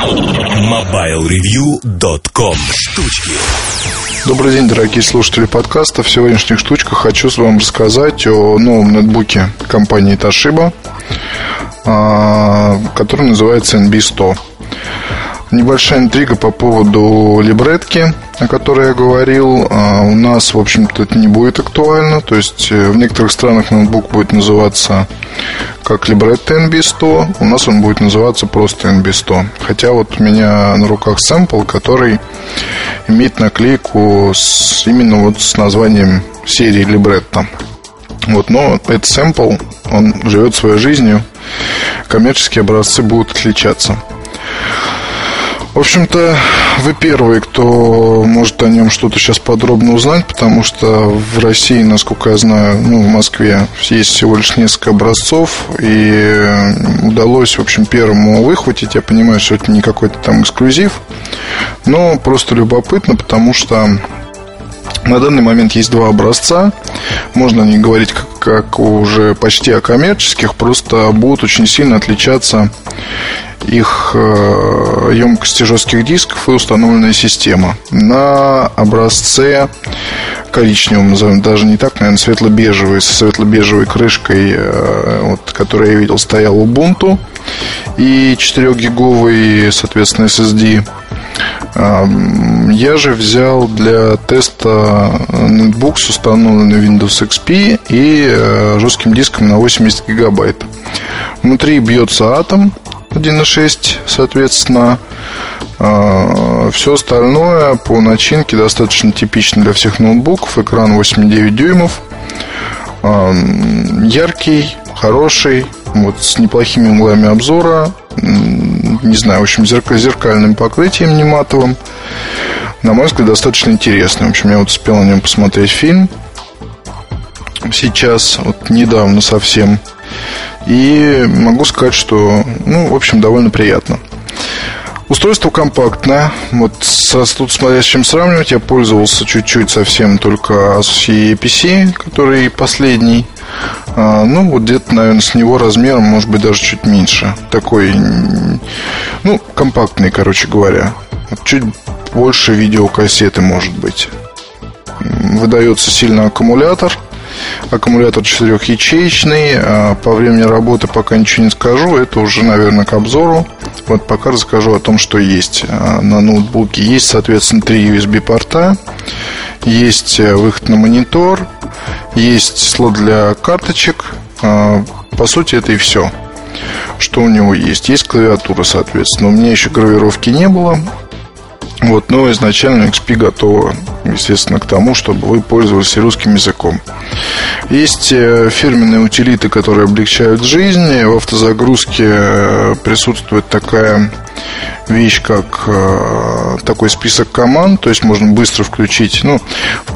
MobileReview.com 0.00 2.56
Штучки 2.74 3.32
Добрый 4.24 4.52
день, 4.52 4.66
дорогие 4.66 5.02
слушатели 5.02 5.44
подкаста. 5.44 6.02
В 6.02 6.08
сегодняшних 6.08 6.58
штучках 6.58 7.00
хочу 7.00 7.28
с 7.28 7.36
вами 7.36 7.58
рассказать 7.58 8.26
о 8.26 8.58
новом 8.58 8.92
нетбуке 8.92 9.50
компании 9.68 10.16
Toshiba, 10.16 10.72
а, 11.84 12.80
который 12.94 13.28
называется 13.28 13.76
NB100. 13.76 14.38
Небольшая 15.50 15.98
интрига 15.98 16.36
по 16.36 16.52
поводу 16.52 17.40
либретки, 17.42 18.14
о 18.38 18.46
которой 18.46 18.88
я 18.88 18.94
говорил. 18.94 19.66
А, 19.68 20.02
у 20.02 20.14
нас, 20.14 20.54
в 20.54 20.58
общем-то, 20.58 21.02
это 21.02 21.18
не 21.18 21.26
будет 21.26 21.58
актуально. 21.58 22.20
То 22.20 22.36
есть 22.36 22.68
э, 22.70 22.90
в 22.90 22.96
некоторых 22.96 23.32
странах 23.32 23.72
ноутбук 23.72 24.10
будет 24.10 24.30
называться 24.30 25.08
как 25.82 26.08
либретто 26.08 26.54
NB100. 26.54 27.36
У 27.40 27.44
нас 27.46 27.66
он 27.66 27.82
будет 27.82 28.00
называться 28.00 28.46
просто 28.46 28.90
NB100. 28.90 29.46
Хотя 29.58 29.90
вот 29.90 30.20
у 30.20 30.22
меня 30.22 30.76
на 30.76 30.86
руках 30.86 31.18
сэмпл, 31.18 31.62
который 31.62 32.20
имеет 33.08 33.40
наклейку 33.40 34.30
с, 34.32 34.86
именно 34.86 35.24
вот 35.24 35.40
с 35.40 35.56
названием 35.56 36.22
серии 36.46 36.84
либретто. 36.84 37.44
Вот, 38.28 38.50
но 38.50 38.76
этот 38.76 39.06
сэмпл, 39.06 39.54
он 39.90 40.14
живет 40.30 40.54
своей 40.54 40.78
жизнью. 40.78 41.24
Коммерческие 42.06 42.60
образцы 42.60 43.02
будут 43.02 43.32
отличаться. 43.32 43.96
В 45.74 45.78
общем-то, 45.78 46.36
вы 46.80 46.94
первые, 46.94 47.40
кто 47.40 48.24
может 48.26 48.60
о 48.62 48.68
нем 48.68 48.90
что-то 48.90 49.18
сейчас 49.20 49.38
подробно 49.38 49.94
узнать, 49.94 50.26
потому 50.26 50.64
что 50.64 51.08
в 51.08 51.38
России, 51.38 51.82
насколько 51.82 52.30
я 52.30 52.36
знаю, 52.36 52.76
ну, 52.80 53.02
в 53.02 53.06
Москве 53.06 53.68
есть 53.82 54.10
всего 54.10 54.36
лишь 54.36 54.56
несколько 54.56 54.90
образцов, 54.90 55.66
и 55.78 56.44
удалось, 57.02 57.56
в 57.56 57.60
общем, 57.60 57.86
первому 57.86 58.42
выхватить. 58.42 58.96
Я 58.96 59.02
понимаю, 59.02 59.38
что 59.38 59.54
это 59.54 59.70
не 59.70 59.80
какой-то 59.80 60.18
там 60.18 60.42
эксклюзив, 60.42 60.92
но 61.86 62.18
просто 62.18 62.56
любопытно, 62.56 63.14
потому 63.14 63.54
что 63.54 63.88
на 65.10 65.20
данный 65.20 65.42
момент 65.42 65.72
есть 65.72 65.90
два 65.90 66.08
образца. 66.08 66.72
Можно 67.34 67.62
не 67.62 67.78
говорить 67.78 68.12
как, 68.12 68.38
как 68.38 68.78
уже 68.78 69.34
почти 69.34 69.72
о 69.72 69.80
коммерческих, 69.80 70.54
просто 70.54 71.10
будут 71.12 71.44
очень 71.44 71.66
сильно 71.66 71.96
отличаться 71.96 72.70
их 73.66 74.12
э, 74.14 75.10
емкости 75.12 75.64
жестких 75.64 76.04
дисков 76.04 76.48
и 76.48 76.52
установленная 76.52 77.12
система. 77.12 77.76
На 77.90 78.66
образце 78.68 79.68
коричневом, 80.50 81.10
назовем 81.10 81.42
даже 81.42 81.66
не 81.66 81.76
так, 81.76 81.94
наверное, 81.96 82.16
светло-бежевый, 82.16 83.00
со 83.00 83.12
светло-бежевой 83.12 83.86
крышкой, 83.86 84.52
э, 84.56 85.20
вот, 85.22 85.52
которую 85.52 85.92
я 85.92 85.98
видел, 85.98 86.18
стоял 86.18 86.56
Ubuntu 86.56 87.18
и 87.98 88.34
4-гиговый, 88.38 89.70
соответственно, 89.72 90.26
SSD. 90.26 90.84
Я 92.70 92.96
же 92.96 93.14
взял 93.14 93.66
для 93.66 94.16
теста 94.16 95.10
ноутбук 95.28 95.98
с 95.98 96.08
установленной 96.08 96.86
Windows 96.86 97.26
XP 97.26 97.80
и 97.88 98.26
э, 98.28 98.78
жестким 98.78 99.12
диском 99.12 99.48
на 99.48 99.58
80 99.58 100.08
гигабайт. 100.08 100.64
Внутри 101.42 101.78
бьется 101.80 102.38
атом 102.38 102.72
1.6, 103.10 103.98
соответственно. 104.06 104.98
А, 105.78 106.70
Все 106.70 106.94
остальное 106.94 107.74
по 107.74 108.00
начинке 108.00 108.56
достаточно 108.56 109.10
типично 109.10 109.62
для 109.62 109.72
всех 109.72 109.98
ноутбуков. 109.98 110.58
Экран 110.58 110.98
8,9 110.98 111.50
дюймов. 111.50 112.00
А, 113.02 113.32
яркий, 114.04 114.76
хороший, 114.94 115.66
вот 115.86 116.22
с 116.22 116.38
неплохими 116.38 116.88
углами 116.88 117.28
обзора. 117.28 117.90
Не 118.16 119.16
знаю, 119.16 119.40
в 119.40 119.42
общем, 119.42 119.66
зеркальным 119.66 120.54
покрытием 120.54 121.16
не 121.16 121.24
матовым. 121.24 121.76
На 122.82 122.94
мой 122.94 123.06
взгляд, 123.06 123.28
достаточно 123.28 123.70
интересный. 123.70 124.26
В 124.26 124.30
общем, 124.30 124.50
я 124.50 124.58
вот 124.58 124.68
успел 124.68 124.96
на 124.96 125.04
нем 125.04 125.20
посмотреть 125.20 125.70
фильм. 125.70 126.08
Сейчас, 127.72 128.38
вот 128.42 128.70
недавно 128.70 129.20
совсем 129.20 129.78
и 130.66 131.24
могу 131.26 131.64
сказать, 131.64 131.94
что, 131.94 132.44
ну, 132.64 132.86
в 132.88 132.94
общем, 132.94 133.20
довольно 133.20 133.50
приятно. 133.50 133.98
Устройство 135.08 135.50
компактное. 135.50 136.30
Вот 136.52 136.72
со, 136.82 137.24
тут 137.36 137.50
смотря 137.50 137.82
с 137.82 137.84
чем 137.84 138.04
сравнивать, 138.04 138.52
я 138.52 138.60
пользовался 138.60 139.24
чуть-чуть 139.24 139.68
совсем 139.68 140.18
только 140.18 140.54
Asus 140.78 141.34
EPC, 141.34 141.92
который 141.92 142.48
последний. 142.48 143.26
А, 143.96 144.24
ну, 144.24 144.48
вот 144.50 144.62
где-то, 144.62 144.94
наверное, 144.94 145.20
с 145.20 145.34
него 145.34 145.58
размером, 145.58 146.04
может 146.04 146.30
быть, 146.30 146.42
даже 146.42 146.62
чуть 146.62 146.84
меньше. 146.84 147.34
Такой, 147.50 147.92
ну, 149.24 149.40
компактный, 149.54 150.12
короче 150.12 150.46
говоря. 150.46 150.94
Вот 151.28 151.44
чуть 151.44 151.64
больше 152.12 152.52
видеокассеты, 152.52 153.40
может 153.40 153.72
быть. 153.72 154.08
Выдается 155.00 155.90
сильно 155.90 156.26
аккумулятор– 156.26 156.96
Аккумулятор 157.70 158.24
четырехячеечный. 158.24 159.52
А 159.56 159.94
по 159.94 160.12
времени 160.12 160.42
работы 160.42 160.86
пока 160.86 161.16
ничего 161.16 161.44
не 161.44 161.50
скажу. 161.50 161.96
Это 161.96 162.20
уже, 162.20 162.44
наверное, 162.44 162.84
к 162.84 162.92
обзору. 162.92 163.46
Вот 163.86 164.06
пока 164.06 164.30
расскажу 164.30 164.74
о 164.74 164.80
том, 164.80 164.98
что 164.98 165.18
есть 165.18 165.64
а, 165.68 166.00
на 166.00 166.20
ноутбуке. 166.20 166.82
Есть, 166.82 167.08
соответственно, 167.08 167.62
три 167.62 167.84
USB-порта. 167.84 168.76
Есть 169.64 170.18
э, 170.20 170.34
выход 170.34 170.68
на 170.68 170.76
монитор. 170.76 171.46
Есть 172.14 172.58
слот 172.58 172.94
для 172.94 173.34
карточек. 173.34 174.04
А, 174.42 174.84
по 175.16 175.26
сути, 175.26 175.56
это 175.56 175.72
и 175.72 175.76
все 175.76 176.10
что 176.98 177.22
у 177.22 177.28
него 177.30 177.54
есть. 177.54 177.88
Есть 177.88 178.06
клавиатура, 178.06 178.62
соответственно. 178.62 179.30
У 179.30 179.32
меня 179.32 179.50
еще 179.50 179.70
гравировки 179.70 180.28
не 180.28 180.48
было. 180.48 180.78
Вот, 181.82 182.10
но 182.10 182.30
изначально 182.30 182.84
XP 182.84 183.16
готова, 183.16 183.74
естественно, 184.04 184.60
к 184.60 184.66
тому, 184.66 184.94
чтобы 184.94 185.26
вы 185.26 185.40
пользовались 185.40 185.96
русским 185.96 186.34
языком. 186.34 186.80
Есть 187.70 188.12
э, 188.12 188.50
фирменные 188.50 189.00
утилиты, 189.00 189.48
которые 189.48 189.84
облегчают 189.84 190.42
жизнь. 190.42 191.04
В 191.04 191.16
автозагрузке 191.16 192.04
э, 192.06 192.74
присутствует 192.84 193.48
такая 193.48 194.10
вещь, 194.88 195.22
как 195.22 195.64
э, 195.68 196.56
такой 196.64 196.90
список 196.90 197.30
команд, 197.30 197.80
то 197.80 197.88
есть 197.88 198.02
можно 198.02 198.32
быстро 198.32 198.64
включить, 198.64 199.20
ну, 199.22 199.40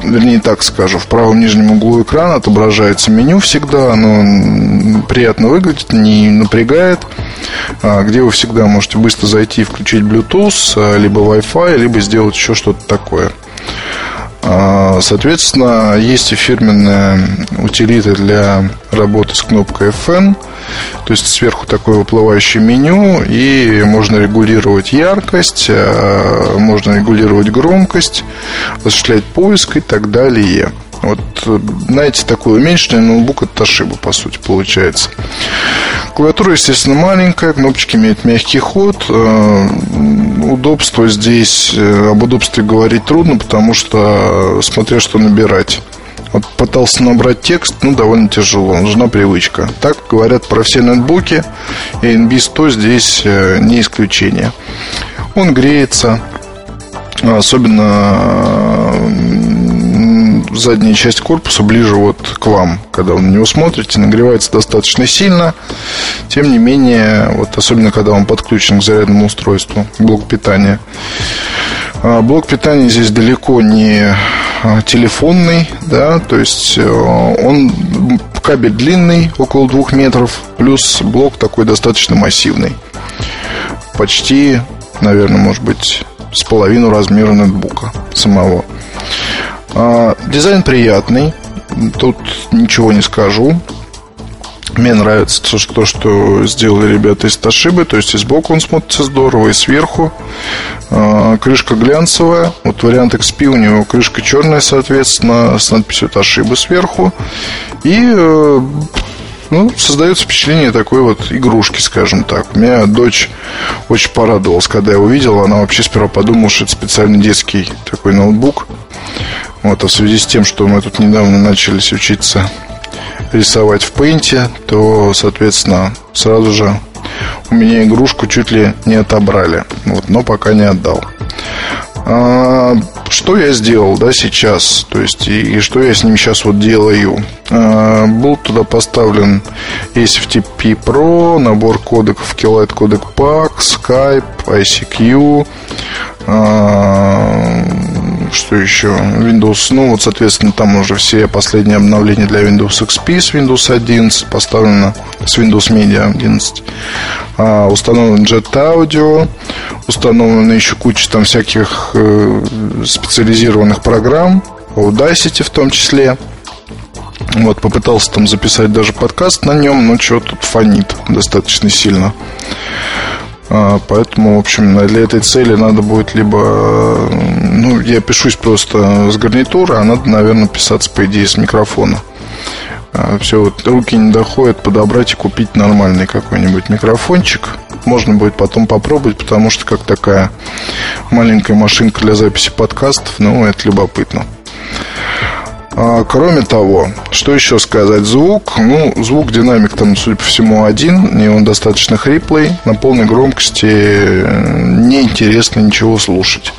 вернее 0.03 0.39
так 0.39 0.63
скажу, 0.63 0.97
в 0.97 1.07
правом 1.07 1.39
нижнем 1.39 1.71
углу 1.71 2.01
экрана 2.01 2.35
отображается 2.35 3.11
меню 3.11 3.39
всегда, 3.39 3.93
оно 3.93 5.01
приятно 5.03 5.49
выглядит, 5.49 5.91
не 5.91 6.29
напрягает, 6.29 6.99
где 7.81 8.21
вы 8.21 8.31
всегда 8.31 8.65
можете 8.65 8.97
быстро 8.97 9.27
зайти 9.27 9.61
и 9.61 9.63
включить 9.63 10.01
Bluetooth, 10.01 10.73
а, 10.75 10.97
либо 10.97 11.21
Wi-Fi, 11.21 11.77
либо 11.77 11.99
сделать 11.99 12.35
еще 12.35 12.55
что-то 12.55 12.85
такое. 12.85 13.31
А, 14.41 14.99
соответственно, 15.01 15.95
есть 15.95 16.31
и 16.31 16.35
фирменная 16.35 17.19
утилита 17.57 18.13
для 18.13 18.69
работы 18.91 19.35
с 19.35 19.41
кнопкой 19.41 19.89
FN. 19.89 20.35
То 21.05 21.11
есть 21.11 21.27
сверху 21.27 21.65
такое 21.65 21.97
выплывающее 21.97 22.61
меню, 22.61 23.23
и 23.23 23.83
можно 23.83 24.17
регулировать 24.17 24.93
яркость, 24.93 25.69
можно 26.57 26.93
регулировать 26.93 27.49
громкость, 27.49 28.23
осуществлять 28.83 29.23
поиск 29.23 29.77
и 29.77 29.79
так 29.79 30.09
далее. 30.09 30.71
Вот, 31.01 31.19
знаете, 31.87 32.25
такой 32.25 32.59
уменьшенный 32.59 33.01
ноутбук 33.01 33.43
от 33.43 33.53
Toshiba, 33.53 33.97
по 33.97 34.11
сути, 34.11 34.39
получается. 34.45 35.09
Клавиатура, 36.15 36.53
естественно, 36.53 36.95
маленькая, 36.95 37.53
кнопочки 37.53 37.95
имеют 37.95 38.23
мягкий 38.23 38.59
ход. 38.59 39.05
Э, 39.09 39.67
удобство 40.43 41.07
здесь, 41.07 41.73
э, 41.75 42.11
об 42.11 42.23
удобстве 42.23 42.63
говорить 42.63 43.05
трудно, 43.05 43.37
потому 43.37 43.73
что 43.73 44.59
смотря 44.61 44.99
что 44.99 45.19
набирать. 45.19 45.81
Вот 46.31 46.45
пытался 46.57 47.03
набрать 47.03 47.41
текст, 47.41 47.75
ну, 47.81 47.95
довольно 47.95 48.27
тяжело, 48.27 48.77
нужна 48.77 49.07
привычка. 49.07 49.69
Так 49.79 49.97
говорят 50.09 50.47
про 50.47 50.63
все 50.63 50.81
ноутбуки, 50.81 51.43
и 52.01 52.07
NB100 52.07 52.71
здесь 52.71 53.21
э, 53.23 53.59
не 53.61 53.79
исключение. 53.79 54.51
Он 55.35 55.53
греется, 55.53 56.21
особенно 57.23 58.91
задняя 60.59 60.93
часть 60.93 61.21
корпуса 61.21 61.63
ближе 61.63 61.95
вот 61.95 62.37
к 62.39 62.45
вам, 62.47 62.79
когда 62.91 63.13
вы 63.13 63.21
на 63.21 63.29
него 63.29 63.45
смотрите, 63.45 63.99
нагревается 63.99 64.51
достаточно 64.51 65.07
сильно. 65.07 65.53
Тем 66.27 66.51
не 66.51 66.57
менее, 66.57 67.29
вот 67.35 67.57
особенно 67.57 67.91
когда 67.91 68.11
он 68.11 68.25
подключен 68.25 68.79
к 68.79 68.83
зарядному 68.83 69.25
устройству, 69.25 69.85
блок 69.99 70.27
питания. 70.27 70.79
А, 72.03 72.21
блок 72.21 72.47
питания 72.47 72.89
здесь 72.89 73.09
далеко 73.11 73.61
не 73.61 74.15
а, 74.63 74.81
телефонный, 74.81 75.69
да, 75.83 76.19
то 76.19 76.37
есть 76.37 76.77
э, 76.77 76.87
он 76.87 77.71
кабель 78.45 78.71
длинный, 78.71 79.31
около 79.39 79.67
двух 79.67 79.91
метров, 79.91 80.39
плюс 80.57 81.01
блок 81.01 81.37
такой 81.37 81.65
достаточно 81.65 82.15
массивный. 82.15 82.75
Почти, 83.97 84.59
наверное, 85.01 85.39
может 85.39 85.63
быть, 85.63 86.03
с 86.31 86.43
половину 86.43 86.91
размера 86.91 87.33
ноутбука 87.33 87.91
самого. 88.13 88.63
А, 89.75 90.15
дизайн 90.31 90.63
приятный, 90.63 91.33
тут 91.99 92.15
ничего 92.53 92.93
не 92.93 93.01
скажу. 93.01 93.59
Мне 94.77 94.93
нравится 94.93 95.41
то, 95.41 95.57
что, 95.57 95.73
то, 95.73 95.85
что 95.85 96.45
сделали 96.47 96.93
ребята 96.93 97.27
из 97.27 97.37
Тошибы. 97.37 97.85
То 97.85 97.97
есть 97.97 98.13
и 98.13 98.17
сбоку 98.17 98.53
он 98.53 98.61
смотрится 98.61 99.03
здорово, 99.03 99.49
и 99.49 99.53
сверху. 99.53 100.11
А, 100.89 101.37
крышка 101.37 101.75
глянцевая. 101.75 102.53
Вот 102.63 102.83
вариант 102.83 103.15
XP 103.15 103.45
у 103.45 103.57
него 103.57 103.83
крышка 103.83 104.21
черная, 104.21 104.61
соответственно, 104.61 105.59
с 105.59 105.71
надписью 105.71 106.09
Тошиба 106.09 106.55
сверху. 106.55 107.13
И 107.83 107.95
э, 107.95 108.61
ну, 109.49 109.71
создается 109.77 110.23
впечатление 110.23 110.71
такой 110.71 111.01
вот 111.01 111.31
игрушки, 111.31 111.79
скажем 111.81 112.23
так. 112.23 112.55
У 112.55 112.59
меня 112.59 112.85
дочь 112.85 113.29
очень 113.89 114.11
порадовалась, 114.11 114.67
когда 114.67 114.93
я 114.93 114.99
увидел. 114.99 115.39
Она 115.39 115.57
вообще 115.57 115.83
сперва 115.83 116.07
подумала, 116.07 116.49
что 116.49 116.63
это 116.63 116.73
специальный 116.73 117.19
детский 117.19 117.69
такой 117.89 118.13
ноутбук. 118.13 118.67
Вот, 119.63 119.83
а 119.83 119.87
в 119.87 119.91
связи 119.91 120.17
с 120.17 120.25
тем, 120.25 120.45
что 120.45 120.67
мы 120.67 120.81
тут 120.81 120.99
недавно 120.99 121.39
начались 121.39 121.91
учиться 121.91 122.49
рисовать 123.31 123.83
в 123.83 123.91
пейнте, 123.91 124.49
то, 124.67 125.13
соответственно, 125.13 125.93
сразу 126.13 126.51
же 126.51 126.79
у 127.49 127.55
меня 127.55 127.83
игрушку 127.83 128.27
чуть 128.27 128.51
ли 128.51 128.73
не 128.85 128.95
отобрали. 128.95 129.63
Вот, 129.85 130.09
но 130.09 130.23
пока 130.23 130.53
не 130.53 130.63
отдал. 130.63 131.03
А, 132.07 132.75
что 133.09 133.35
я 133.35 133.51
сделал, 133.51 133.97
да, 133.97 134.13
сейчас? 134.13 134.85
То 134.89 135.01
есть, 135.01 135.27
и, 135.27 135.57
и 135.57 135.59
что 135.59 135.81
я 135.81 135.93
с 135.95 136.03
ним 136.03 136.17
сейчас 136.17 136.45
вот 136.45 136.59
делаю? 136.59 137.17
А, 137.49 138.05
был 138.05 138.37
туда 138.37 138.63
поставлен 138.63 139.41
SFTP 139.95 140.77
Pro, 140.83 141.39
набор 141.39 141.79
кодеков 141.79 142.35
Keylight 142.35 142.73
кодек 142.73 143.01
Pack, 143.15 143.53
Skype, 143.57 144.23
ICQ, 144.45 145.47
а, 146.27 147.65
что 148.35 148.55
еще? 148.55 148.87
Windows, 148.87 149.67
ну 149.71 149.91
вот, 149.91 150.01
соответственно, 150.01 150.51
там 150.51 150.75
уже 150.75 150.95
все 150.95 151.27
последние 151.27 151.77
обновления 151.77 152.27
для 152.27 152.41
Windows 152.41 152.85
XP 152.85 153.19
с 153.19 153.33
Windows 153.33 153.73
11 153.73 154.27
поставлено, 154.27 154.93
с 155.25 155.37
Windows 155.37 155.71
Media 155.71 156.09
11. 156.09 156.63
А, 157.37 157.67
установлен 157.67 158.23
Jet 158.23 158.51
Audio, 158.51 159.27
установлена 159.87 160.53
еще 160.53 160.75
куча 160.75 161.09
там 161.09 161.23
всяких 161.23 161.91
э, 161.93 162.45
специализированных 162.85 163.81
программ, 163.81 164.43
Audacity 164.75 165.43
в 165.43 165.49
том 165.49 165.69
числе. 165.69 166.17
Вот, 167.35 167.61
попытался 167.61 168.11
там 168.11 168.27
записать 168.27 168.71
даже 168.71 168.93
подкаст 168.93 169.45
на 169.45 169.53
нем, 169.53 169.87
но 169.87 169.97
что 169.97 170.19
тут 170.19 170.43
фонит 170.43 170.95
достаточно 171.09 171.69
сильно. 171.69 172.13
А, 173.49 173.79
поэтому, 173.87 174.35
в 174.35 174.39
общем, 174.39 174.77
для 174.87 175.03
этой 175.03 175.19
цели 175.19 175.55
надо 175.55 175.81
будет 175.81 176.15
либо... 176.15 177.09
Ну, 177.41 177.79
я 177.79 178.01
пишусь 178.01 178.35
просто 178.35 179.11
с 179.11 179.17
гарнитуры, 179.17 179.75
а 179.75 179.83
надо, 179.83 180.09
наверное, 180.09 180.47
писаться, 180.47 180.89
по 180.89 181.05
идее, 181.05 181.27
с 181.27 181.37
микрофона. 181.37 181.99
А, 182.93 183.17
Все, 183.19 183.41
вот 183.41 183.65
руки 183.67 183.95
не 183.95 184.11
доходят 184.11 184.63
подобрать 184.63 185.13
и 185.13 185.15
купить 185.15 185.55
нормальный 185.55 186.07
какой-нибудь 186.07 186.69
микрофончик. 186.69 187.49
Можно 187.85 188.15
будет 188.15 188.35
потом 188.35 188.65
попробовать, 188.65 189.17
потому 189.17 189.51
что 189.51 189.65
как 189.65 189.81
такая 189.81 190.31
маленькая 191.11 191.53
машинка 191.53 192.01
для 192.01 192.15
записи 192.15 192.51
подкастов, 192.51 193.15
ну, 193.19 193.45
это 193.45 193.67
любопытно. 193.67 194.25
А, 195.77 196.05
кроме 196.05 196.41
того, 196.41 196.87
что 197.11 197.33
еще 197.33 197.59
сказать? 197.59 198.03
Звук, 198.03 198.53
ну, 198.57 198.93
звук 199.03 199.31
динамик 199.31 199.73
там, 199.73 199.97
судя 199.97 200.15
по 200.15 200.23
всему, 200.23 200.63
один, 200.63 201.19
и 201.21 201.27
он 201.27 201.43
достаточно 201.43 201.97
хриплый, 201.97 202.51
на 202.63 202.75
полной 202.75 203.05
громкости 203.05 203.67
э, 203.69 204.61
неинтересно 204.63 205.59
ничего 205.59 205.97
слушать. 205.97 206.53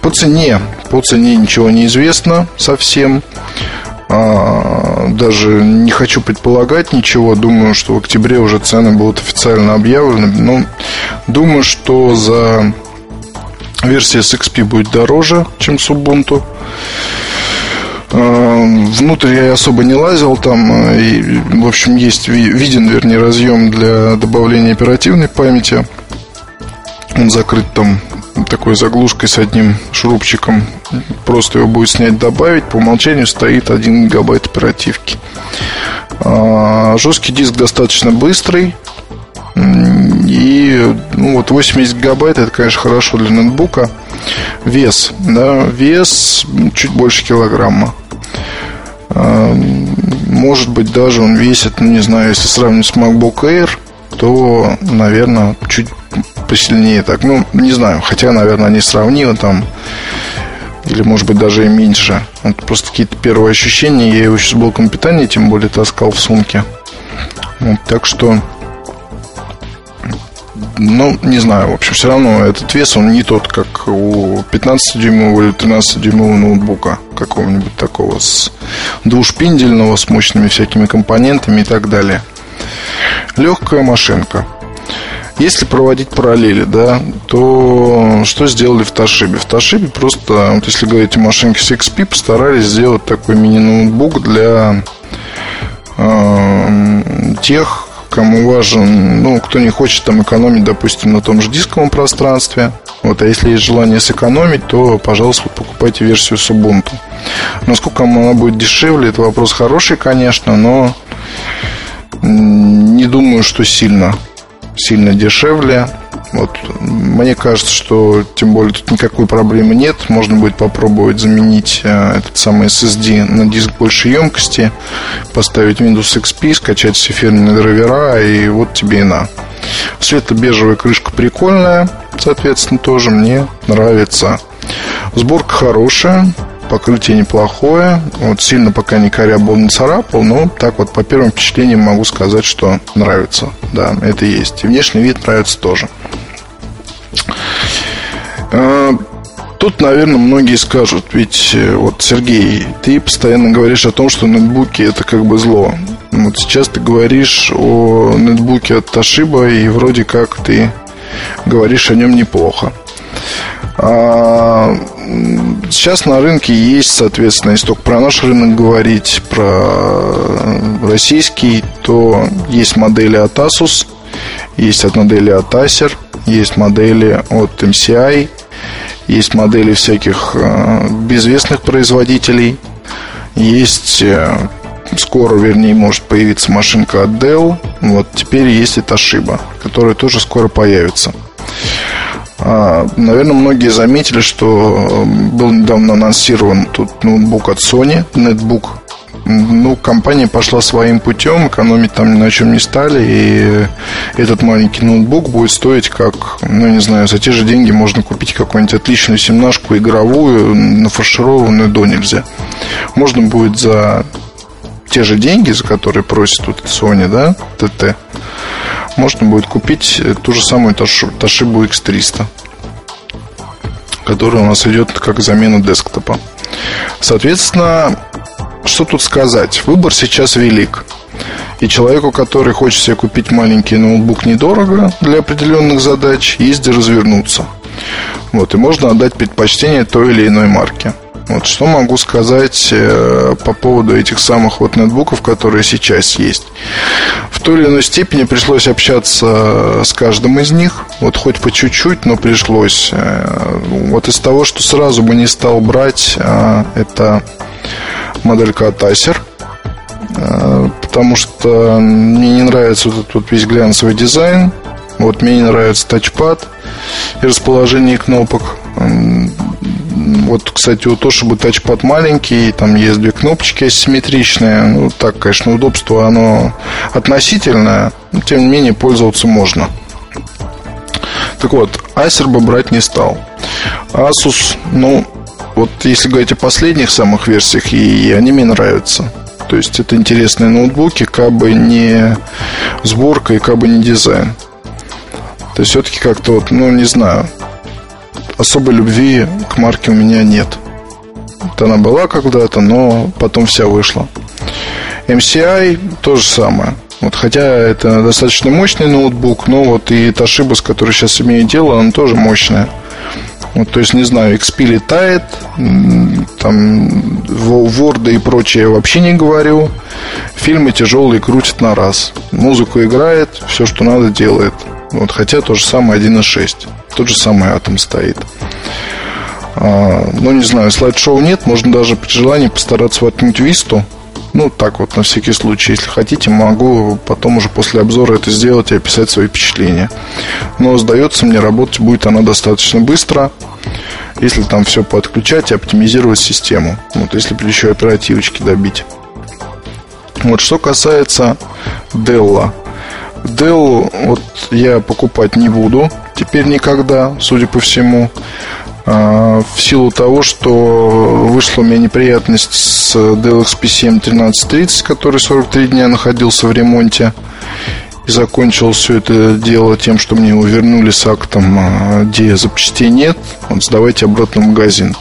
По 0.00 0.10
цене, 0.10 0.60
по 0.90 1.00
цене 1.00 1.34
ничего 1.34 1.70
не 1.70 1.86
известно 1.86 2.46
совсем. 2.56 3.22
А, 4.08 5.08
даже 5.08 5.48
не 5.48 5.90
хочу 5.90 6.20
предполагать 6.20 6.92
ничего. 6.92 7.34
Думаю, 7.34 7.74
что 7.74 7.94
в 7.94 7.98
октябре 7.98 8.38
уже 8.38 8.60
цены 8.60 8.92
будут 8.92 9.18
официально 9.18 9.74
объявлены. 9.74 10.26
Ну, 10.26 10.66
думаю, 11.26 11.64
что 11.64 12.14
за 12.14 12.72
версия 13.82 14.22
с 14.22 14.32
XP 14.34 14.62
будет 14.62 14.92
дороже, 14.92 15.46
чем 15.58 15.80
с 15.80 15.90
Ubuntu. 15.90 16.44
Э, 18.16 18.86
внутрь 18.96 19.34
я 19.34 19.52
особо 19.52 19.82
не 19.82 19.94
лазил, 19.94 20.36
там, 20.36 20.70
э, 20.70 21.00
и, 21.00 21.40
в 21.58 21.66
общем, 21.66 21.96
есть 21.96 22.28
виден, 22.28 22.88
вернее, 22.88 23.18
разъем 23.18 23.72
для 23.72 24.14
добавления 24.14 24.72
оперативной 24.72 25.26
памяти. 25.26 25.84
Он 27.16 27.28
закрыт 27.28 27.64
там 27.74 27.98
такой 28.48 28.76
заглушкой 28.76 29.28
с 29.28 29.38
одним 29.38 29.74
шурупчиком. 29.90 30.62
Просто 31.26 31.58
его 31.58 31.68
будет 31.68 31.90
снять, 31.90 32.16
добавить. 32.18 32.64
По 32.64 32.76
умолчанию 32.76 33.26
стоит 33.26 33.70
1 33.70 34.06
гигабайт 34.06 34.46
оперативки. 34.46 35.18
А, 36.20 36.96
жесткий 36.98 37.32
диск 37.32 37.54
достаточно 37.54 38.12
быстрый. 38.12 38.76
И 39.56 40.94
ну, 41.14 41.36
вот 41.36 41.50
80 41.50 41.96
гигабайт 41.96 42.38
это, 42.38 42.50
конечно, 42.50 42.80
хорошо 42.80 43.18
для 43.18 43.30
ноутбука. 43.30 43.90
Вес, 44.64 45.12
да, 45.18 45.64
вес 45.64 46.46
чуть 46.74 46.92
больше 46.92 47.24
килограмма. 47.24 47.94
Может 49.10 50.68
быть, 50.70 50.92
даже 50.92 51.22
он 51.22 51.36
весит, 51.36 51.80
ну, 51.80 51.90
не 51.90 52.00
знаю, 52.00 52.30
если 52.30 52.48
сравнивать 52.48 52.86
с 52.86 52.92
MacBook 52.92 53.42
Air, 53.42 53.70
то, 54.16 54.76
наверное, 54.80 55.56
чуть 55.68 55.88
посильнее 56.48 57.02
так. 57.02 57.22
Ну, 57.22 57.44
не 57.52 57.72
знаю, 57.72 58.00
хотя, 58.00 58.32
наверное, 58.32 58.66
они 58.66 58.80
сравнимы 58.80 59.36
там. 59.36 59.64
Или, 60.86 61.02
может 61.02 61.26
быть, 61.26 61.38
даже 61.38 61.64
и 61.64 61.68
меньше. 61.68 62.26
Это 62.42 62.62
просто 62.64 62.90
какие-то 62.90 63.16
первые 63.16 63.52
ощущения. 63.52 64.10
Я 64.10 64.24
его 64.24 64.36
сейчас 64.36 64.50
с 64.50 64.54
блоком 64.54 64.88
питания, 64.88 65.26
тем 65.26 65.48
более, 65.48 65.68
таскал 65.68 66.10
в 66.10 66.20
сумке. 66.20 66.64
Вот, 67.60 67.78
так 67.86 68.04
что 68.04 68.40
ну, 70.78 71.18
не 71.22 71.38
знаю, 71.38 71.70
в 71.70 71.74
общем, 71.74 71.94
все 71.94 72.08
равно 72.08 72.44
этот 72.44 72.72
вес, 72.74 72.96
он 72.96 73.12
не 73.12 73.22
тот, 73.22 73.48
как 73.48 73.88
у 73.88 74.38
15-дюймового 74.52 75.42
или 75.42 75.54
13-дюймового 75.54 76.36
ноутбука 76.36 76.98
какого-нибудь 77.16 77.74
такого 77.76 78.18
с 78.18 78.52
двушпиндельного, 79.04 79.96
с 79.96 80.08
мощными 80.08 80.48
всякими 80.48 80.86
компонентами 80.86 81.62
и 81.62 81.64
так 81.64 81.88
далее. 81.88 82.22
Легкая 83.36 83.82
машинка. 83.82 84.46
Если 85.38 85.64
проводить 85.64 86.10
параллели, 86.10 86.62
да, 86.62 87.00
то 87.26 88.22
что 88.24 88.46
сделали 88.46 88.84
в 88.84 88.92
Тошибе? 88.92 89.36
В 89.36 89.44
Тошибе 89.44 89.88
просто, 89.88 90.52
вот 90.54 90.64
если 90.66 90.86
говорить 90.86 91.16
о 91.16 91.20
машинке 91.20 91.60
с 91.60 91.72
XP, 91.72 92.06
постарались 92.06 92.66
сделать 92.66 93.04
такой 93.04 93.34
мини-ноутбук 93.34 94.22
для 94.22 94.84
э, 95.96 97.34
тех, 97.42 97.83
кому 98.14 98.48
важен, 98.48 99.22
ну, 99.22 99.40
кто 99.40 99.58
не 99.58 99.70
хочет 99.70 100.04
там 100.04 100.22
экономить, 100.22 100.62
допустим, 100.62 101.12
на 101.12 101.20
том 101.20 101.40
же 101.40 101.50
дисковом 101.50 101.90
пространстве. 101.90 102.70
Вот, 103.02 103.20
а 103.22 103.26
если 103.26 103.50
есть 103.50 103.64
желание 103.64 103.98
сэкономить, 103.98 104.66
то, 104.68 104.98
пожалуйста, 104.98 105.48
покупайте 105.48 106.04
версию 106.04 106.38
с 106.38 106.48
Ubuntu. 106.48 106.92
Насколько 107.66 108.04
она 108.04 108.32
будет 108.34 108.56
дешевле, 108.56 109.08
это 109.08 109.20
вопрос 109.20 109.52
хороший, 109.52 109.96
конечно, 109.96 110.56
но 110.56 110.94
не 112.22 113.06
думаю, 113.06 113.42
что 113.42 113.64
сильно, 113.64 114.14
сильно 114.76 115.12
дешевле. 115.12 115.88
Вот, 116.34 116.58
мне 116.80 117.36
кажется, 117.36 117.72
что 117.72 118.24
тем 118.34 118.54
более 118.54 118.72
тут 118.72 118.90
никакой 118.90 119.26
проблемы 119.26 119.76
нет. 119.76 120.08
Можно 120.08 120.36
будет 120.36 120.56
попробовать 120.56 121.20
заменить 121.20 121.82
э, 121.84 122.18
этот 122.18 122.36
самый 122.36 122.66
SSD 122.66 123.24
на 123.24 123.46
диск 123.46 123.70
большей 123.78 124.12
емкости, 124.12 124.72
поставить 125.32 125.80
Windows 125.80 126.20
XP, 126.20 126.54
скачать 126.54 126.96
все 126.96 127.12
фирменные 127.12 127.54
драйвера, 127.54 128.20
и 128.20 128.48
вот 128.48 128.74
тебе 128.74 129.00
и 129.00 129.02
на. 129.04 129.28
Светло-бежевая 130.00 130.74
крышка 130.74 131.12
прикольная, 131.12 131.88
соответственно, 132.18 132.78
тоже 132.78 133.10
мне 133.10 133.46
нравится. 133.68 134.40
Сборка 135.14 135.54
хорошая, 135.54 136.26
покрытие 136.68 137.16
неплохое. 137.16 138.00
Вот 138.18 138.42
сильно 138.42 138.72
пока 138.72 138.98
не 138.98 139.08
корябал, 139.08 139.54
не 139.54 139.68
царапал, 139.68 140.24
но 140.24 140.48
так 140.48 140.78
вот 140.78 140.92
по 140.92 141.04
первым 141.04 141.30
впечатлениям 141.30 141.80
могу 141.80 142.04
сказать, 142.04 142.44
что 142.44 142.80
нравится. 142.96 143.50
Да, 143.72 143.94
это 144.02 144.24
есть. 144.24 144.64
И 144.64 144.66
внешний 144.66 145.02
вид 145.02 145.24
нравится 145.24 145.60
тоже. 145.60 145.88
А, 148.52 148.92
тут, 149.58 149.80
наверное, 149.80 150.16
многие 150.16 150.56
скажут, 150.56 151.06
ведь 151.12 151.52
э, 151.54 151.74
вот, 151.74 152.02
Сергей, 152.02 152.66
ты 152.82 153.00
постоянно 153.00 153.50
говоришь 153.50 153.86
о 153.86 153.92
том, 153.92 154.08
что 154.08 154.26
ноутбуки 154.26 154.82
это 154.82 155.04
как 155.04 155.24
бы 155.24 155.38
зло. 155.38 155.74
Вот 156.12 156.38
сейчас 156.38 156.68
ты 156.68 156.80
говоришь 156.80 157.52
о 157.54 158.14
ноутбуке 158.16 158.76
от 158.76 158.86
Toshiba, 158.86 159.52
и 159.52 159.68
вроде 159.68 160.04
как 160.04 160.36
ты 160.36 160.70
говоришь 161.46 161.90
о 161.90 161.94
нем 161.94 162.14
неплохо. 162.14 162.72
А, 163.76 164.76
сейчас 165.70 166.06
на 166.06 166.20
рынке 166.20 166.54
есть, 166.54 166.92
соответственно, 166.92 167.52
если 167.52 167.66
только 167.66 167.82
про 167.82 168.00
наш 168.00 168.22
рынок 168.22 168.56
говорить, 168.56 169.20
про 169.28 170.20
российский, 170.82 171.64
то 171.82 172.28
есть 172.48 172.76
модели 172.76 173.16
от 173.16 173.36
Asus, 173.38 173.86
есть 174.56 174.84
от 174.84 174.94
модели 174.96 175.30
от 175.30 175.52
Acer, 175.54 175.92
есть 176.26 176.56
модели 176.56 177.22
от 177.30 177.62
MCI, 177.62 178.28
есть 179.06 179.34
модели 179.34 179.74
всяких 179.74 180.32
э, 180.34 180.88
безвестных 180.90 181.62
производителей, 181.62 182.58
есть 183.34 184.02
э, 184.02 184.36
скоро, 184.96 185.34
вернее, 185.34 185.74
может 185.74 186.04
появиться 186.04 186.52
машинка 186.52 187.04
от 187.04 187.10
Dell. 187.10 187.56
Вот 187.80 188.08
теперь 188.14 188.48
есть 188.48 188.78
и 188.78 188.80
Toshiba, 188.80 189.40
которая 189.62 189.94
тоже 189.94 190.20
скоро 190.20 190.48
появится. 190.48 191.12
А, 192.38 192.86
наверное, 192.96 193.32
многие 193.32 193.68
заметили, 193.68 194.20
что 194.20 195.04
был 195.32 195.50
недавно 195.50 195.94
анонсирован 195.94 196.66
тут 196.66 197.02
ноутбук 197.04 197.48
от 197.48 197.58
Sony, 197.58 198.04
нетбук 198.14 198.83
ну, 199.24 199.76
компания 199.76 200.26
пошла 200.26 200.60
своим 200.60 201.00
путем, 201.00 201.48
экономить 201.48 201.92
там 201.92 202.14
ни 202.14 202.18
на 202.18 202.30
чем 202.30 202.52
не 202.52 202.58
стали, 202.58 203.04
и 203.06 203.66
этот 204.20 204.42
маленький 204.42 204.84
ноутбук 204.84 205.30
будет 205.30 205.50
стоить 205.50 205.88
как, 205.88 206.38
ну, 206.42 206.68
не 206.68 206.80
знаю, 206.80 207.08
за 207.08 207.18
те 207.18 207.32
же 207.32 207.44
деньги 207.44 207.70
можно 207.70 208.02
купить 208.02 208.34
какую-нибудь 208.34 208.74
отличную 208.74 209.18
семнашку 209.18 209.76
игровую, 209.76 210.54
нафаршированную 210.54 211.68
до 211.68 211.86
нельзя. 211.86 212.24
Можно 212.94 213.22
будет 213.22 213.58
за 213.58 214.04
те 214.90 215.02
же 215.02 215.16
деньги, 215.16 215.50
за 215.52 215.64
которые 215.64 216.04
просит 216.04 216.44
тут 216.44 216.62
Sony, 216.64 217.08
да, 217.08 217.34
ТТ, 217.58 217.96
можно 218.96 219.26
будет 219.26 219.46
купить 219.46 220.00
ту 220.22 220.32
же 220.32 220.42
самую 220.42 220.74
Toshiba 220.74 221.68
X300 221.68 222.26
которая 224.04 224.42
у 224.42 224.46
нас 224.46 224.66
идет 224.66 224.92
как 224.92 225.20
замена 225.20 225.60
десктопа. 225.60 226.18
Соответственно, 227.00 227.98
что 228.66 228.84
тут 228.84 229.02
сказать? 229.02 229.62
Выбор 229.66 229.92
сейчас 229.92 230.36
велик. 230.36 230.84
И 231.60 231.68
человеку, 231.68 232.10
который 232.10 232.52
хочет 232.52 232.82
себе 232.82 232.96
купить 232.96 233.30
маленький 233.30 233.76
ноутбук 233.76 234.26
недорого 234.26 234.92
для 235.00 235.20
определенных 235.20 235.80
задач, 235.80 236.36
есть 236.38 236.60
где 236.60 236.72
развернуться. 236.72 237.46
Вот, 238.32 238.54
и 238.54 238.56
можно 238.56 238.90
отдать 238.90 239.14
предпочтение 239.14 239.84
той 239.84 240.10
или 240.10 240.26
иной 240.26 240.46
марке. 240.46 240.94
Вот 241.28 241.46
что 241.46 241.66
могу 241.66 241.96
сказать 241.96 242.68
э, 242.70 243.34
по 243.44 243.54
поводу 243.54 243.96
этих 243.96 244.18
самых 244.18 244.60
вот 244.60 244.76
ноутбуков, 244.76 245.22
которые 245.22 245.64
сейчас 245.64 246.16
есть. 246.16 246.46
В 247.30 247.40
той 247.40 247.60
или 247.60 247.66
иной 247.66 247.82
степени 247.82 248.24
пришлось 248.24 248.68
общаться 248.68 249.82
с 249.84 249.92
каждым 249.94 250.38
из 250.38 250.50
них. 250.50 250.84
Вот 251.00 251.16
хоть 251.16 251.36
по 251.36 251.50
чуть-чуть, 251.50 252.04
но 252.04 252.16
пришлось. 252.16 252.90
Э, 252.92 253.58
вот 253.88 254.06
из 254.08 254.18
того, 254.18 254.44
что 254.44 254.62
сразу 254.62 255.02
бы 255.02 255.14
не 255.14 255.26
стал 255.26 255.60
брать, 255.60 256.14
э, 256.18 256.64
это 256.74 257.22
моделька 258.24 258.68
от 258.68 258.82
Acer 258.82 259.16
э, 260.16 260.68
потому 260.82 261.16
что 261.16 261.78
мне 261.80 262.28
не 262.28 262.42
нравится 262.42 262.88
вот 262.88 263.00
этот 263.00 263.14
вот 263.14 263.30
весь 263.30 263.46
глянцевый 263.46 263.94
дизайн. 263.94 264.52
Вот 264.98 265.22
мне 265.22 265.36
не 265.36 265.42
нравится 265.42 265.88
тачпад 265.88 266.46
и 267.22 267.26
расположение 267.26 267.98
кнопок. 267.98 268.56
Вот, 268.76 270.50
кстати, 270.50 270.88
у 270.88 270.94
Toshiba 270.94 271.36
тачпад 271.36 271.82
маленький, 271.82 272.52
там 272.52 272.74
есть 272.76 273.00
две 273.00 273.12
кнопочки 273.12 273.64
асимметричные. 273.64 274.62
Ну, 274.62 274.90
так, 274.90 275.18
конечно, 275.18 275.54
удобство, 275.54 276.06
оно 276.06 276.52
относительное, 276.92 277.92
но, 278.12 278.20
тем 278.20 278.40
не 278.40 278.46
менее, 278.46 278.72
пользоваться 278.72 279.26
можно. 279.26 279.68
Так 281.40 281.52
вот, 281.52 281.70
Acer 281.94 282.26
бы 282.26 282.40
брать 282.40 282.70
не 282.70 282.80
стал. 282.80 283.18
Asus, 283.92 284.56
ну, 284.72 285.04
вот 285.54 285.70
если 285.84 286.08
говорить 286.08 286.32
о 286.32 286.36
последних 286.36 286.90
самых 286.90 287.28
версиях, 287.28 287.72
и 287.72 288.12
они 288.12 288.32
мне 288.32 288.44
нравятся. 288.44 289.10
То 289.48 289.56
есть 289.56 289.78
это 289.78 289.94
интересные 289.94 290.50
ноутбуки, 290.50 291.04
как 291.04 291.32
бы 291.32 291.52
не 291.52 292.16
сборка 292.82 293.34
и 293.34 293.38
как 293.38 293.58
бы 293.58 293.68
не 293.68 293.82
дизайн. 293.82 294.34
То 295.54 295.60
есть 295.60 295.70
все-таки 295.70 296.00
как-то 296.00 296.32
вот, 296.32 296.50
ну 296.50 296.70
не 296.70 296.84
знаю, 296.84 297.26
особой 298.38 298.74
любви 298.74 299.26
к 299.48 299.56
марке 299.58 299.90
у 299.90 299.94
меня 299.94 300.22
нет. 300.22 300.48
Вот 301.40 301.60
она 301.62 301.76
была 301.76 302.08
когда-то, 302.08 302.60
но 302.60 303.10
потом 303.18 303.46
вся 303.46 303.66
вышла. 303.66 304.08
MCI 305.06 305.78
то 306.00 306.16
же 306.16 306.24
самое. 306.24 306.74
Вот, 307.00 307.14
хотя 307.14 307.42
это 307.42 308.02
достаточно 308.02 308.50
мощный 308.50 308.86
ноутбук, 308.86 309.46
но 309.46 309.64
вот 309.64 309.90
и 309.90 310.08
Toshiba, 310.08 310.54
с 310.54 310.62
которой 310.62 310.92
сейчас 310.92 311.20
имею 311.20 311.44
дело, 311.44 311.78
она 311.78 311.90
тоже 311.90 312.14
мощная. 312.14 312.68
Вот, 313.54 313.70
то 313.70 313.80
есть, 313.80 313.94
не 313.94 314.02
знаю, 314.02 314.36
XP 314.36 314.64
летает, 314.64 315.22
там 316.38 316.88
Word 317.28 318.12
и 318.12 318.18
прочее 318.18 318.68
вообще 318.68 319.00
не 319.00 319.12
говорю. 319.12 319.70
Фильмы 320.34 320.72
тяжелые 320.72 321.20
крутят 321.20 321.60
на 321.60 321.74
раз. 321.74 322.12
Музыку 322.32 322.82
играет, 322.82 323.42
все, 323.46 323.64
что 323.64 323.84
надо, 323.84 324.10
делает. 324.10 324.54
Вот, 324.90 325.12
хотя 325.12 325.40
то 325.40 325.54
же 325.54 325.64
самое 325.64 326.00
1.6. 326.00 326.68
Тот 326.96 327.08
же 327.08 327.16
самый 327.16 327.50
атом 327.50 327.78
стоит. 327.78 328.18
А, 329.56 330.08
ну, 330.12 330.32
не 330.32 330.42
знаю, 330.42 330.70
слайд-шоу 330.70 331.20
нет. 331.20 331.46
Можно 331.46 331.72
даже 331.72 331.94
при 331.96 332.10
желании 332.10 332.48
постараться 332.48 333.04
воткнуть 333.04 333.38
Висту 333.38 333.84
ну, 334.34 334.50
так 334.50 334.80
вот, 334.80 334.96
на 334.96 335.04
всякий 335.04 335.32
случай. 335.32 335.72
Если 335.72 335.88
хотите, 335.88 336.28
могу 336.28 336.98
потом 337.06 337.38
уже 337.38 337.48
после 337.48 337.80
обзора 337.80 338.16
это 338.16 338.32
сделать 338.32 338.72
и 338.72 338.76
описать 338.76 339.08
свои 339.08 339.28
впечатления. 339.28 339.88
Но, 340.58 340.76
сдается 340.76 341.24
мне, 341.24 341.38
работать 341.38 341.78
будет 341.78 342.04
она 342.04 342.20
достаточно 342.20 342.80
быстро, 342.80 343.30
если 344.20 344.42
там 344.42 344.64
все 344.64 344.82
подключать 344.82 345.52
и 345.52 345.54
оптимизировать 345.54 346.18
систему. 346.18 346.76
Вот, 346.94 347.14
если 347.14 347.34
еще 347.46 347.70
оперативочки 347.70 348.42
добить. 348.42 348.84
Вот, 350.24 350.40
что 350.40 350.58
касается 350.58 351.36
Dell. 351.92 352.50
Dell 353.22 353.90
вот 354.06 354.20
я 354.50 354.80
покупать 354.80 355.36
не 355.36 355.48
буду 355.48 355.88
теперь 356.16 356.46
никогда, 356.46 357.16
судя 357.20 357.46
по 357.46 357.60
всему. 357.60 358.10
А, 358.86 359.42
в 359.54 359.62
силу 359.62 359.90
того, 359.90 360.22
что 360.22 361.26
вышла 361.30 361.62
у 361.62 361.64
меня 361.64 361.78
неприятность 361.78 362.52
с 362.52 362.94
Dell 362.94 363.42
XP7 363.42 363.98
1330, 363.98 364.82
который 364.82 365.18
43 365.18 365.68
дня 365.68 365.88
находился 365.88 366.46
в 366.46 366.52
ремонте. 366.52 367.14
И 368.06 368.10
закончил 368.10 368.72
все 368.72 368.98
это 368.98 369.36
дело 369.38 369.78
тем, 369.78 369.98
что 369.98 370.14
мне 370.14 370.28
его 370.30 370.44
вернули 370.44 370.90
с 370.90 371.06
актом, 371.06 371.56
а, 371.58 372.04
где 372.04 372.36
запчастей 372.36 372.90
нет. 372.90 373.16
Вот 373.48 373.64
сдавайте 373.64 374.04
обратно 374.04 374.42
в 374.42 374.46
магазин. 374.48 374.94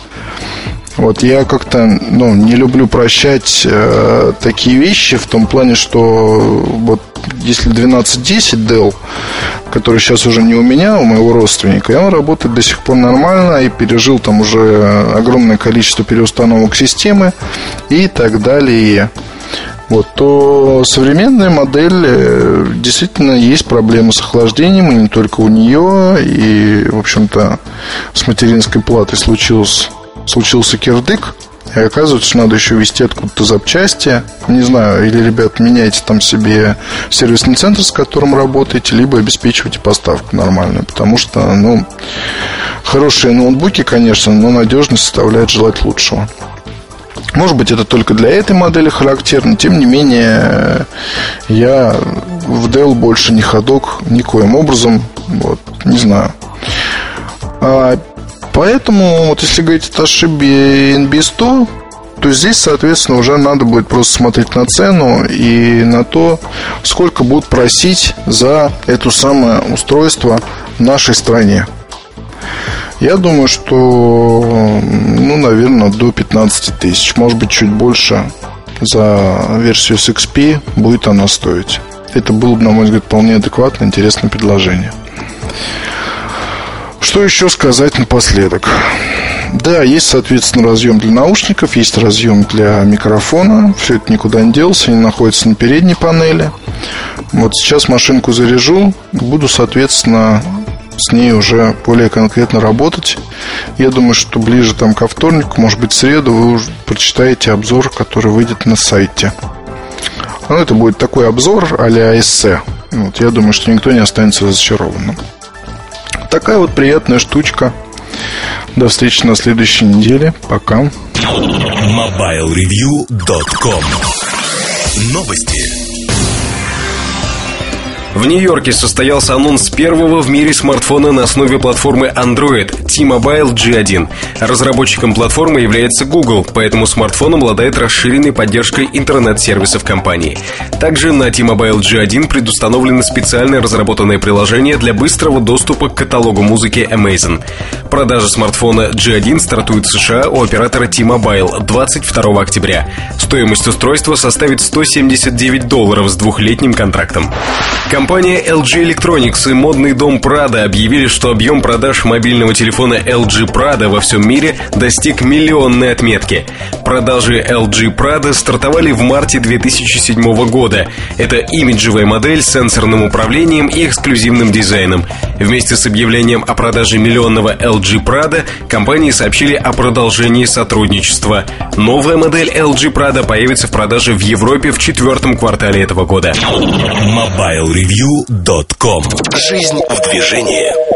Вот 0.96 1.24
я 1.24 1.44
как-то 1.44 1.86
ну, 1.86 2.36
не 2.36 2.56
люблю 2.56 2.88
прощать 2.88 3.64
э, 3.66 4.34
такие 4.40 4.78
вещи 4.78 5.18
в 5.18 5.26
том 5.26 5.48
плане, 5.48 5.74
что 5.74 6.40
вот 6.40 7.02
если 7.40 7.72
1210 7.72 8.60
Dell, 8.60 8.94
который 9.74 10.00
сейчас 10.00 10.28
уже 10.28 10.44
не 10.44 10.54
у 10.54 10.62
меня, 10.62 11.00
у 11.00 11.04
моего 11.04 11.34
родственника, 11.34 11.94
и 11.94 11.96
он 11.96 12.14
работает 12.14 12.54
до 12.54 12.62
сих 12.62 12.84
пор 12.84 12.96
нормально 12.96 13.58
и 13.58 13.70
пережил 13.70 14.20
там 14.20 14.40
уже 14.40 15.10
огромное 15.16 15.58
количество 15.58 16.06
переустановок 16.06 16.76
системы 16.76 17.34
и 17.90 18.08
так 18.08 18.40
далее. 18.44 19.10
Вот, 19.90 20.08
то 20.16 20.84
современная 20.86 21.50
модель 21.50 22.04
э, 22.06 22.68
действительно 22.76 23.32
есть 23.32 23.66
проблемы 23.66 24.14
с 24.14 24.20
охлаждением, 24.20 24.92
и 24.92 24.96
не 24.96 25.08
только 25.08 25.42
у 25.42 25.48
нее, 25.48 26.20
и, 26.24 26.88
в 26.92 27.00
общем-то, 27.00 27.60
с 28.14 28.28
материнской 28.28 28.80
платой 28.80 29.18
случилось 29.18 29.90
случился 30.28 30.78
кирдык, 30.78 31.34
и 31.76 31.80
оказывается, 31.80 32.30
что 32.30 32.40
надо 32.40 32.56
еще 32.56 32.76
вести 32.76 33.04
откуда-то 33.04 33.44
запчасти. 33.44 34.24
Не 34.48 34.62
знаю, 34.62 35.08
или, 35.08 35.24
ребят, 35.24 35.60
меняйте 35.60 36.02
там 36.06 36.22
себе 36.22 36.78
сервисный 37.10 37.56
центр, 37.56 37.84
с 37.84 37.92
которым 37.92 38.36
работаете, 38.36 38.96
либо 38.96 39.18
обеспечивайте 39.18 39.80
поставку 39.80 40.36
нормальную. 40.36 40.86
Потому 40.86 41.18
что, 41.18 41.42
ну, 41.54 41.86
хорошие 42.84 43.34
ноутбуки, 43.34 43.84
конечно, 43.84 44.32
но 44.32 44.52
надежность 44.52 45.04
составляет 45.04 45.50
желать 45.50 45.84
лучшего. 45.84 46.28
Может 47.34 47.58
быть, 47.58 47.72
это 47.72 47.84
только 47.84 48.14
для 48.14 48.30
этой 48.30 48.56
модели 48.56 48.90
характерно. 48.90 49.56
Тем 49.56 49.80
не 49.80 49.86
менее, 49.86 50.86
я 51.48 51.96
в 52.46 52.70
Dell 52.70 52.94
больше 52.94 53.34
не 53.34 53.42
ходок 53.42 54.02
никоим 54.06 54.56
образом. 54.56 55.02
Вот, 55.28 55.60
не 55.86 55.98
знаю. 55.98 56.32
Поэтому, 58.54 59.26
вот 59.26 59.42
если 59.42 59.62
говорить 59.62 59.92
о 59.98 60.04
ошибе 60.04 60.96
NB100, 60.96 61.68
то 62.22 62.32
здесь, 62.32 62.58
соответственно, 62.58 63.18
уже 63.18 63.38
надо 63.38 63.66
будет 63.66 63.88
просто 63.88 64.14
смотреть 64.14 64.56
на 64.56 64.66
цену 64.66 65.26
и 65.26 65.84
на 65.84 66.04
то, 66.04 66.40
сколько 66.84 67.24
будут 67.24 67.46
просить 67.46 68.16
за 68.26 68.72
это 68.86 69.10
самое 69.10 69.60
устройство 69.60 70.40
в 70.78 70.80
нашей 70.80 71.16
стране. 71.16 71.66
Я 73.02 73.18
думаю, 73.18 73.50
что, 73.50 74.80
ну, 74.82 75.36
наверное, 75.36 75.90
до 75.90 76.12
15 76.12 76.80
тысяч, 76.80 77.18
может 77.18 77.38
быть, 77.38 77.50
чуть 77.50 77.70
больше 77.70 78.24
за 78.80 79.58
версию 79.58 79.98
с 79.98 80.08
XP 80.08 80.62
будет 80.78 81.08
она 81.08 81.28
стоить. 81.28 81.82
Это 82.14 82.32
было 82.32 82.56
бы, 82.56 82.64
на 82.64 82.70
мой 82.70 82.86
взгляд, 82.86 83.04
вполне 83.04 83.36
адекватное, 83.36 83.88
интересное 83.88 84.30
предложение. 84.30 84.94
Что 87.14 87.24
еще 87.24 87.48
сказать 87.48 88.00
напоследок? 88.00 88.68
Да, 89.54 89.84
есть, 89.84 90.08
соответственно, 90.08 90.70
разъем 90.70 90.98
для 90.98 91.12
наушников, 91.12 91.76
есть 91.76 91.96
разъем 92.00 92.42
для 92.42 92.80
микрофона. 92.80 93.72
Все 93.78 93.98
это 93.98 94.12
никуда 94.12 94.42
не 94.42 94.52
делся, 94.52 94.90
они 94.90 95.00
находятся 95.00 95.48
на 95.48 95.54
передней 95.54 95.94
панели. 95.94 96.50
Вот 97.32 97.54
сейчас 97.54 97.88
машинку 97.88 98.34
заряжу, 98.34 98.96
буду, 99.12 99.48
соответственно, 99.48 100.42
с 100.98 101.12
ней 101.12 101.34
уже 101.34 101.76
более 101.86 102.10
конкретно 102.10 102.60
работать. 102.60 103.20
Я 103.78 103.92
думаю, 103.92 104.16
что 104.16 104.40
ближе 104.40 104.74
там 104.74 104.96
ко 104.96 105.08
вторнику, 105.08 105.62
может 105.62 105.80
быть, 105.80 105.94
среду, 105.94 106.34
вы 106.34 106.54
уже 106.54 106.72
прочитаете 106.88 107.52
обзор, 107.52 107.92
который 107.92 108.32
выйдет 108.32 108.66
на 108.66 108.76
сайте. 108.76 109.34
Ну, 110.50 110.56
это 110.56 110.74
будет 110.74 110.98
такой 110.98 111.30
обзор 111.30 111.76
а-ля 111.78 112.20
эссе. 112.20 112.62
Вот, 112.90 113.22
я 113.22 113.30
думаю, 113.30 113.54
что 113.54 113.72
никто 113.72 113.92
не 113.92 114.00
останется 114.00 114.46
разочарованным. 114.46 115.16
Такая 116.34 116.58
вот 116.58 116.74
приятная 116.74 117.20
штучка. 117.20 117.72
До 118.76 118.90
встречи 118.90 119.24
на 119.24 119.36
следующей 119.36 119.86
неделе. 119.86 120.34
Пока. 120.50 120.90
MobileReview.com 121.14 123.84
Новости. 125.14 125.83
В 128.16 128.28
Нью-Йорке 128.28 128.72
состоялся 128.72 129.34
анонс 129.34 129.72
первого 129.72 130.22
в 130.22 130.30
мире 130.30 130.54
смартфона 130.54 131.12
на 131.12 131.24
основе 131.24 131.58
платформы 131.58 132.14
Android 132.16 132.70
T-Mobile 132.88 133.54
G1. 133.54 134.08
Разработчиком 134.40 135.16
платформы 135.16 135.62
является 135.62 136.06
Google, 136.06 136.46
поэтому 136.54 136.86
смартфон 136.86 137.36
обладает 137.36 137.76
расширенной 137.80 138.32
поддержкой 138.32 138.88
интернет-сервисов 138.94 139.84
компании. 139.84 140.38
Также 140.80 141.12
на 141.12 141.32
T-Mobile 141.32 141.80
G1 141.80 142.28
предустановлено 142.28 143.02
специально 143.02 143.60
разработанное 143.60 144.20
приложение 144.20 144.78
для 144.78 144.94
быстрого 144.94 145.42
доступа 145.42 145.90
к 145.90 145.96
каталогу 145.96 146.44
музыки 146.44 146.88
Amazon. 146.90 147.44
Продажа 147.90 148.28
смартфона 148.28 148.92
G1 148.94 149.40
стартует 149.40 149.86
в 149.86 149.92
США 149.92 150.30
у 150.30 150.44
оператора 150.44 150.86
T-Mobile 150.86 151.64
22 151.64 152.42
октября. 152.42 152.88
Стоимость 153.18 153.68
устройства 153.68 154.14
составит 154.14 154.62
179 154.62 155.68
долларов 155.68 156.10
с 156.10 156.16
двухлетним 156.16 156.76
контрактом. 156.76 157.32
Компания 158.04 158.44
LG 158.46 158.84
Electronics 158.84 159.50
и 159.50 159.54
модный 159.54 159.94
дом 159.94 160.18
Prada 160.18 160.66
объявили, 160.66 161.08
что 161.08 161.32
объем 161.32 161.62
продаж 161.62 162.04
мобильного 162.04 162.54
телефона 162.54 162.96
LG 162.96 163.50
Prada 163.50 163.88
во 163.88 164.02
всем 164.02 164.28
мире 164.28 164.58
достиг 164.76 165.22
миллионной 165.22 165.94
отметки. 165.94 166.46
Продажи 166.84 167.40
LG 167.40 167.96
Prada 167.96 168.34
стартовали 168.34 168.92
в 168.92 169.00
марте 169.00 169.40
2007 169.40 170.22
года. 170.50 170.90
Это 171.18 171.38
имиджевая 171.38 172.06
модель 172.06 172.42
с 172.42 172.52
сенсорным 172.52 173.04
управлением 173.04 173.68
и 173.68 173.86
эксклюзивным 173.86 174.52
дизайном. 174.52 175.06
Вместе 175.40 175.78
с 175.78 175.86
объявлением 175.86 176.44
о 176.46 176.56
продаже 176.56 176.98
миллионного 176.98 177.56
LG 177.56 178.04
Prada 178.04 178.44
компании 178.68 179.12
сообщили 179.12 179.56
о 179.56 179.72
продолжении 179.72 180.44
сотрудничества. 180.44 181.46
Новая 181.78 182.18
модель 182.18 182.50
LG 182.50 182.92
Prada 182.92 183.26
появится 183.26 183.68
в 183.68 183.72
продаже 183.72 184.14
в 184.14 184.20
Европе 184.20 184.72
в 184.72 184.78
четвертом 184.78 185.38
квартале 185.38 185.82
этого 185.82 186.06
года. 186.06 186.34
MobileReview.com 187.94 189.04
Жизнь 189.36 189.80
в 189.88 190.10
движении. 190.10 190.93